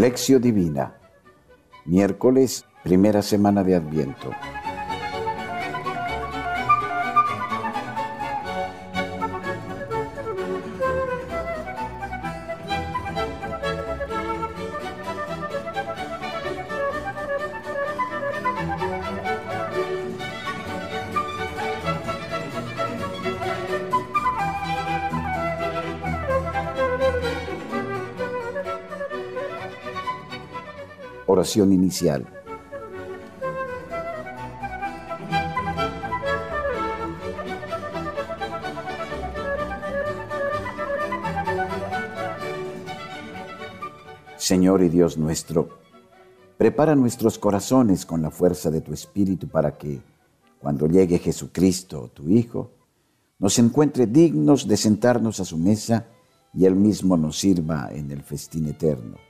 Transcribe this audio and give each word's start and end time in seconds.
Lección 0.00 0.40
Divina, 0.40 0.94
miércoles, 1.84 2.64
primera 2.82 3.20
semana 3.20 3.62
de 3.62 3.74
Adviento. 3.74 4.30
Oración 31.32 31.72
inicial. 31.72 32.26
Señor 44.36 44.82
y 44.82 44.88
Dios 44.88 45.16
nuestro, 45.18 45.68
prepara 46.58 46.96
nuestros 46.96 47.38
corazones 47.38 48.04
con 48.04 48.22
la 48.22 48.32
fuerza 48.32 48.72
de 48.72 48.80
tu 48.80 48.92
Espíritu 48.92 49.46
para 49.46 49.78
que, 49.78 50.02
cuando 50.58 50.88
llegue 50.88 51.20
Jesucristo, 51.20 52.10
tu 52.12 52.28
Hijo, 52.28 52.72
nos 53.38 53.56
encuentre 53.60 54.08
dignos 54.08 54.66
de 54.66 54.76
sentarnos 54.76 55.38
a 55.38 55.44
su 55.44 55.56
mesa 55.58 56.08
y 56.52 56.66
Él 56.66 56.74
mismo 56.74 57.16
nos 57.16 57.38
sirva 57.38 57.88
en 57.92 58.10
el 58.10 58.24
festín 58.24 58.66
eterno 58.66 59.29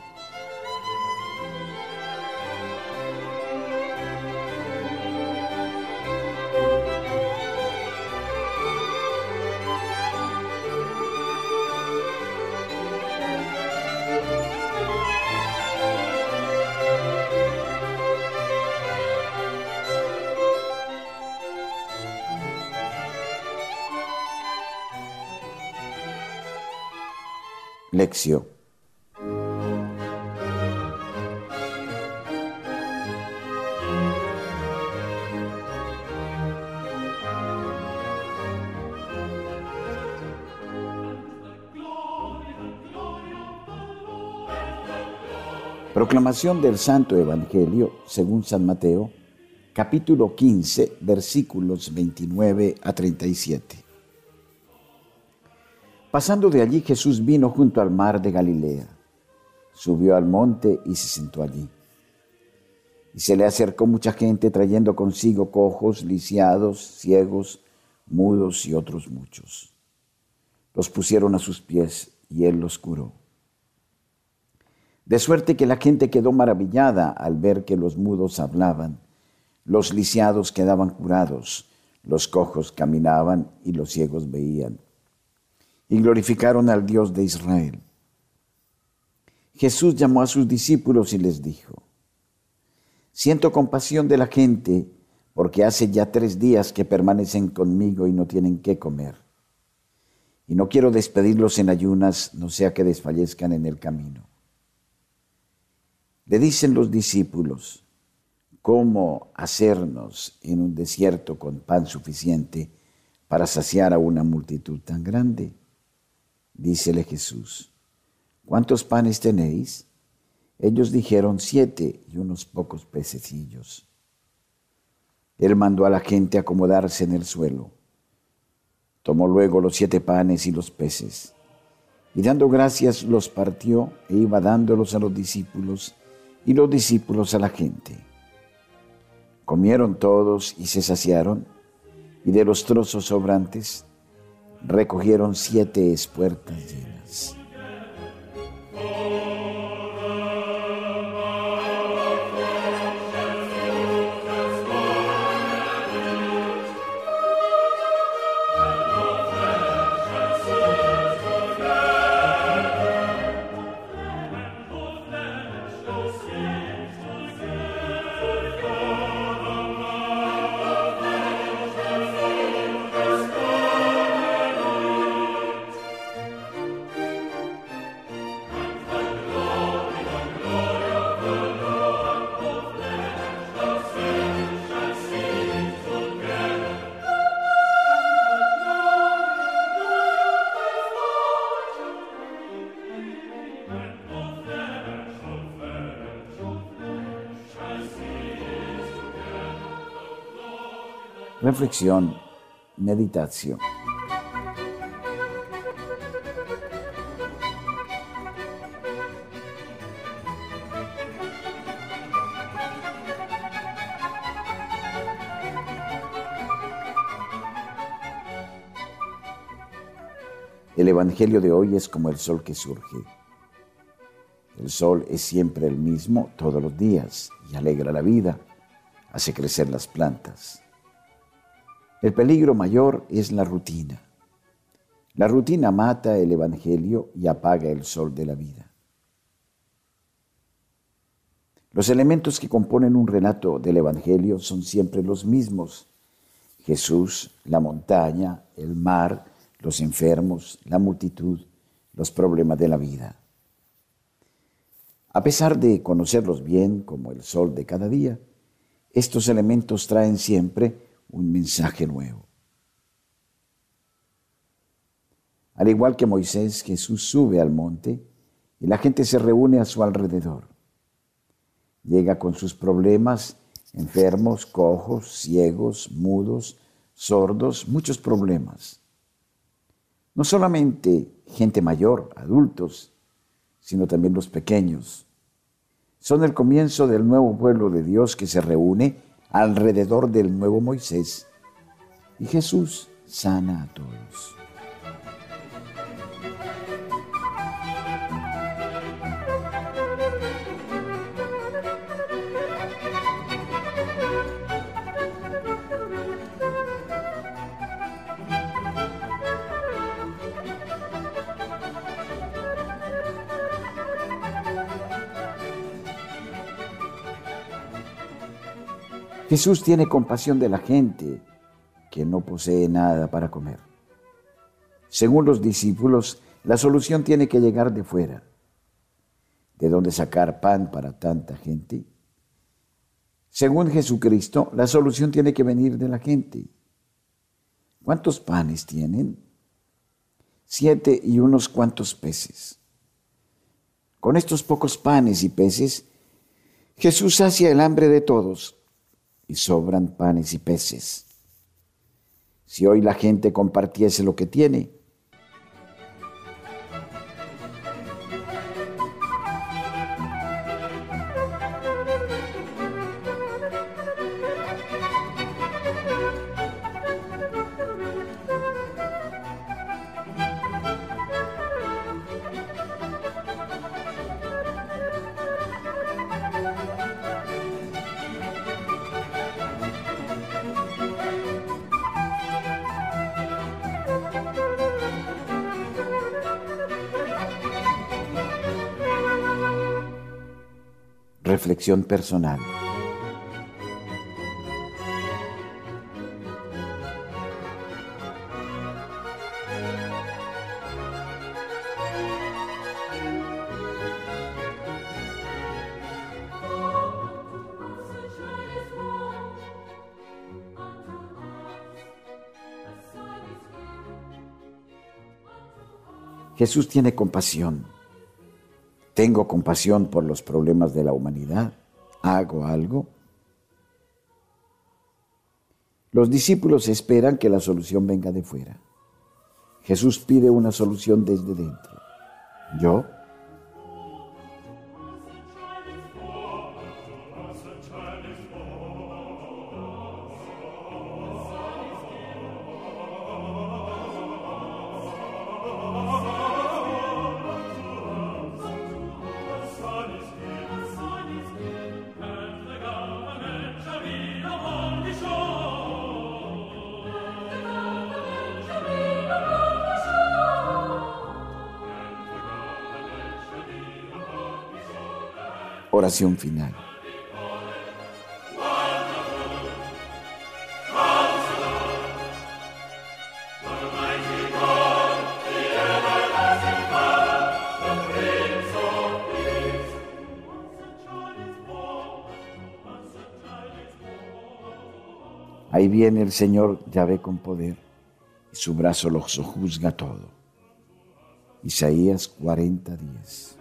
Proclamación 45.93 46.61
del 46.61 46.77
Santo 46.77 47.17
Evangelio 47.17 47.91
según 48.07 48.43
San 48.43 48.65
Mateo, 48.65 49.11
capítulo 49.73 50.35
15, 50.35 50.93
versículos 51.01 51.93
29 51.93 52.75
a 52.81 52.93
37. 52.93 53.80
Pasando 56.11 56.49
de 56.49 56.61
allí 56.61 56.81
Jesús 56.81 57.23
vino 57.23 57.49
junto 57.51 57.79
al 57.79 57.89
mar 57.89 58.21
de 58.21 58.31
Galilea, 58.31 58.85
subió 59.71 60.17
al 60.17 60.25
monte 60.25 60.81
y 60.85 60.93
se 60.95 61.07
sentó 61.07 61.41
allí. 61.41 61.69
Y 63.13 63.19
se 63.21 63.37
le 63.37 63.45
acercó 63.45 63.87
mucha 63.87 64.11
gente 64.11 64.51
trayendo 64.51 64.93
consigo 64.93 65.51
cojos, 65.51 66.03
lisiados, 66.03 66.81
ciegos, 66.81 67.61
mudos 68.07 68.65
y 68.65 68.73
otros 68.73 69.09
muchos. 69.09 69.73
Los 70.73 70.89
pusieron 70.89 71.33
a 71.33 71.39
sus 71.39 71.61
pies 71.61 72.11
y 72.29 72.43
él 72.43 72.59
los 72.59 72.77
curó. 72.77 73.13
De 75.05 75.17
suerte 75.17 75.55
que 75.55 75.65
la 75.65 75.77
gente 75.77 76.09
quedó 76.09 76.33
maravillada 76.33 77.09
al 77.09 77.37
ver 77.37 77.63
que 77.63 77.77
los 77.77 77.95
mudos 77.95 78.41
hablaban, 78.41 78.99
los 79.63 79.93
lisiados 79.93 80.51
quedaban 80.51 80.89
curados, 80.89 81.69
los 82.03 82.27
cojos 82.27 82.73
caminaban 82.73 83.49
y 83.63 83.71
los 83.71 83.91
ciegos 83.91 84.29
veían 84.29 84.77
y 85.91 85.97
glorificaron 85.97 86.69
al 86.69 86.85
Dios 86.85 87.13
de 87.13 87.21
Israel. 87.21 87.81
Jesús 89.53 89.93
llamó 89.93 90.21
a 90.21 90.27
sus 90.27 90.47
discípulos 90.47 91.11
y 91.11 91.17
les 91.17 91.41
dijo, 91.41 91.83
Siento 93.11 93.51
compasión 93.51 94.07
de 94.07 94.17
la 94.17 94.27
gente 94.27 94.89
porque 95.33 95.65
hace 95.65 95.91
ya 95.91 96.09
tres 96.09 96.39
días 96.39 96.71
que 96.71 96.85
permanecen 96.85 97.49
conmigo 97.49 98.07
y 98.07 98.13
no 98.13 98.25
tienen 98.25 98.59
qué 98.59 98.79
comer. 98.79 99.17
Y 100.47 100.55
no 100.55 100.69
quiero 100.69 100.91
despedirlos 100.91 101.59
en 101.59 101.69
ayunas, 101.69 102.33
no 102.35 102.49
sea 102.49 102.73
que 102.73 102.85
desfallezcan 102.85 103.51
en 103.51 103.65
el 103.65 103.77
camino. 103.77 104.25
Le 106.25 106.39
dicen 106.39 106.73
los 106.73 106.89
discípulos, 106.89 107.83
¿cómo 108.61 109.27
hacernos 109.33 110.39
en 110.41 110.61
un 110.61 110.73
desierto 110.73 111.37
con 111.37 111.59
pan 111.59 111.85
suficiente 111.85 112.71
para 113.27 113.45
saciar 113.45 113.93
a 113.93 113.97
una 113.97 114.23
multitud 114.23 114.79
tan 114.79 115.03
grande? 115.03 115.53
Dícele 116.61 117.03
Jesús, 117.03 117.71
¿cuántos 118.45 118.83
panes 118.83 119.19
tenéis? 119.19 119.87
Ellos 120.59 120.91
dijeron 120.91 121.39
siete 121.39 122.03
y 122.07 122.17
unos 122.17 122.45
pocos 122.45 122.85
pececillos. 122.85 123.87
Él 125.39 125.55
mandó 125.55 125.87
a 125.87 125.89
la 125.89 125.99
gente 126.01 126.37
acomodarse 126.37 127.03
en 127.03 127.13
el 127.13 127.25
suelo. 127.25 127.71
Tomó 129.01 129.27
luego 129.27 129.59
los 129.59 129.75
siete 129.75 130.01
panes 130.01 130.45
y 130.45 130.51
los 130.51 130.69
peces, 130.69 131.33
y 132.13 132.21
dando 132.21 132.47
gracias 132.47 133.01
los 133.01 133.27
partió 133.27 133.91
e 134.07 134.17
iba 134.17 134.39
dándolos 134.39 134.93
a 134.93 134.99
los 134.99 135.11
discípulos 135.15 135.95
y 136.45 136.53
los 136.53 136.69
discípulos 136.69 137.33
a 137.33 137.39
la 137.39 137.49
gente. 137.49 137.97
Comieron 139.45 139.95
todos 139.95 140.53
y 140.59 140.67
se 140.67 140.83
saciaron, 140.83 141.47
y 142.23 142.31
de 142.31 142.45
los 142.45 142.65
trozos 142.65 143.05
sobrantes 143.05 143.83
recogieron 144.65 145.35
siete 145.35 145.93
espuertas 145.93 146.57
llenas. 146.57 147.40
Reflexión, 201.41 202.15
meditación. 202.77 203.57
El 220.77 220.87
Evangelio 220.87 221.41
de 221.41 221.51
hoy 221.51 221.75
es 221.75 221.89
como 221.89 222.09
el 222.09 222.17
sol 222.17 222.43
que 222.43 222.53
surge. 222.53 222.97
El 224.59 224.69
sol 224.69 225.07
es 225.09 225.21
siempre 225.21 225.65
el 225.65 225.75
mismo 225.75 226.29
todos 226.35 226.61
los 226.61 226.77
días 226.77 227.31
y 227.51 227.55
alegra 227.55 227.91
la 227.91 228.03
vida, 228.03 228.37
hace 229.11 229.33
crecer 229.33 229.69
las 229.69 229.87
plantas. 229.87 230.61
El 232.01 232.13
peligro 232.13 232.55
mayor 232.55 233.05
es 233.09 233.31
la 233.31 233.43
rutina. 233.43 234.01
La 235.13 235.27
rutina 235.27 235.71
mata 235.71 236.17
el 236.17 236.31
Evangelio 236.31 237.11
y 237.13 237.27
apaga 237.27 237.69
el 237.69 237.83
sol 237.83 238.15
de 238.15 238.25
la 238.25 238.33
vida. 238.33 238.71
Los 241.73 241.89
elementos 241.89 242.39
que 242.39 242.49
componen 242.49 242.95
un 242.95 243.05
relato 243.05 243.59
del 243.59 243.77
Evangelio 243.77 244.39
son 244.39 244.63
siempre 244.63 245.03
los 245.03 245.25
mismos. 245.25 245.87
Jesús, 246.63 247.35
la 247.45 247.59
montaña, 247.59 248.45
el 248.55 248.75
mar, 248.75 249.25
los 249.59 249.79
enfermos, 249.79 250.59
la 250.65 250.79
multitud, 250.79 251.39
los 251.93 252.09
problemas 252.09 252.57
de 252.57 252.67
la 252.67 252.77
vida. 252.77 253.15
A 255.13 255.21
pesar 255.21 255.59
de 255.59 255.83
conocerlos 255.83 256.43
bien 256.43 256.81
como 256.81 257.11
el 257.11 257.21
sol 257.21 257.53
de 257.53 257.65
cada 257.65 257.87
día, 257.87 258.19
estos 258.91 259.27
elementos 259.27 259.85
traen 259.87 260.17
siempre 260.17 260.90
un 261.11 261.31
mensaje 261.31 261.85
nuevo. 261.85 262.25
Al 265.53 265.67
igual 265.67 265.95
que 265.95 266.05
Moisés, 266.05 266.63
Jesús 266.63 267.03
sube 267.03 267.39
al 267.39 267.51
monte 267.51 268.03
y 268.59 268.67
la 268.67 268.77
gente 268.77 269.05
se 269.05 269.19
reúne 269.19 269.59
a 269.59 269.65
su 269.65 269.83
alrededor. 269.83 270.47
Llega 271.83 272.17
con 272.17 272.33
sus 272.33 272.53
problemas, 272.53 273.37
enfermos, 273.73 274.45
cojos, 274.45 275.11
ciegos, 275.11 275.91
mudos, 275.91 276.57
sordos, 276.93 277.67
muchos 277.67 277.97
problemas. 277.97 278.79
No 280.13 280.23
solamente 280.23 281.11
gente 281.27 281.61
mayor, 281.61 282.09
adultos, 282.15 282.91
sino 283.59 283.87
también 283.87 284.13
los 284.13 284.27
pequeños. 284.27 285.05
Son 285.99 286.23
el 286.23 286.33
comienzo 286.33 286.87
del 286.87 287.07
nuevo 287.07 287.37
pueblo 287.37 287.69
de 287.69 287.83
Dios 287.83 288.15
que 288.15 288.27
se 288.27 288.41
reúne 288.41 289.10
alrededor 289.31 290.09
del 290.09 290.37
nuevo 290.37 290.61
Moisés. 290.61 291.27
Y 292.19 292.25
Jesús 292.25 292.89
sana 293.05 293.63
a 293.63 293.73
todos. 293.73 294.40
Jesús 319.31 319.63
tiene 319.63 319.87
compasión 319.87 320.39
de 320.39 320.49
la 320.49 320.57
gente 320.57 321.21
que 321.89 322.03
no 322.03 322.19
posee 322.19 322.67
nada 322.67 323.09
para 323.09 323.31
comer. 323.31 323.59
Según 324.89 325.23
los 325.23 325.41
discípulos, 325.41 326.21
la 326.43 326.57
solución 326.57 327.05
tiene 327.05 327.29
que 327.29 327.39
llegar 327.39 327.73
de 327.73 327.85
fuera. 327.85 328.23
¿De 329.57 329.69
dónde 329.69 329.91
sacar 329.91 330.41
pan 330.41 330.69
para 330.69 330.99
tanta 330.99 331.37
gente? 331.37 331.85
Según 333.29 333.71
Jesucristo, 333.71 334.51
la 334.53 334.67
solución 334.67 335.11
tiene 335.11 335.33
que 335.33 335.43
venir 335.43 335.77
de 335.77 335.87
la 335.87 335.99
gente. 335.99 336.49
¿Cuántos 337.85 338.19
panes 338.19 338.65
tienen? 338.65 339.17
Siete 340.43 340.99
y 341.01 341.19
unos 341.19 341.47
cuantos 341.47 341.95
peces. 341.95 342.59
Con 344.01 344.17
estos 344.17 344.43
pocos 344.43 344.77
panes 344.77 345.23
y 345.23 345.29
peces, 345.29 345.85
Jesús 346.75 347.15
sacia 347.15 347.49
el 347.49 347.61
hambre 347.61 347.87
de 347.87 348.01
todos 348.01 348.57
y 349.31 349.35
sobran 349.35 349.95
panes 349.95 350.33
y 350.33 350.39
peces. 350.39 351.05
Si 352.45 352.65
hoy 352.65 352.81
la 352.81 352.93
gente 352.93 353.31
compartiese 353.31 354.03
lo 354.03 354.13
que 354.13 354.25
tiene, 354.25 354.71
reflexión 391.31 391.83
personal. 391.83 392.39
Jesús 416.37 416.67
tiene 416.67 416.95
compasión 416.95 417.65
tengo 418.93 419.27
compasión 419.27 419.87
por 419.87 420.03
los 420.03 420.21
problemas 420.21 420.73
de 420.73 420.83
la 420.83 420.93
humanidad, 420.93 421.53
hago 422.01 422.45
algo. 422.45 422.87
Los 425.91 426.09
discípulos 426.09 426.67
esperan 426.67 427.17
que 427.17 427.29
la 427.29 427.39
solución 427.39 427.85
venga 427.87 428.11
de 428.11 428.23
fuera. 428.23 428.59
Jesús 429.63 429.99
pide 429.99 430.29
una 430.29 430.51
solución 430.51 431.05
desde 431.05 431.35
dentro. 431.35 431.71
Yo 432.59 432.85
Oración 465.73 466.17
final. 466.17 466.53
Ahí 485.51 485.67
viene 485.67 486.01
el 486.01 486.11
Señor 486.11 486.59
ve 486.85 486.99
con 486.99 487.17
poder 487.17 487.55
y 488.33 488.35
su 488.35 488.53
brazo 488.55 488.89
lo 488.89 489.01
juzga 489.01 489.71
todo. 489.71 490.09
Isaías 491.43 492.07
40 492.07 492.75
días. 492.77 493.40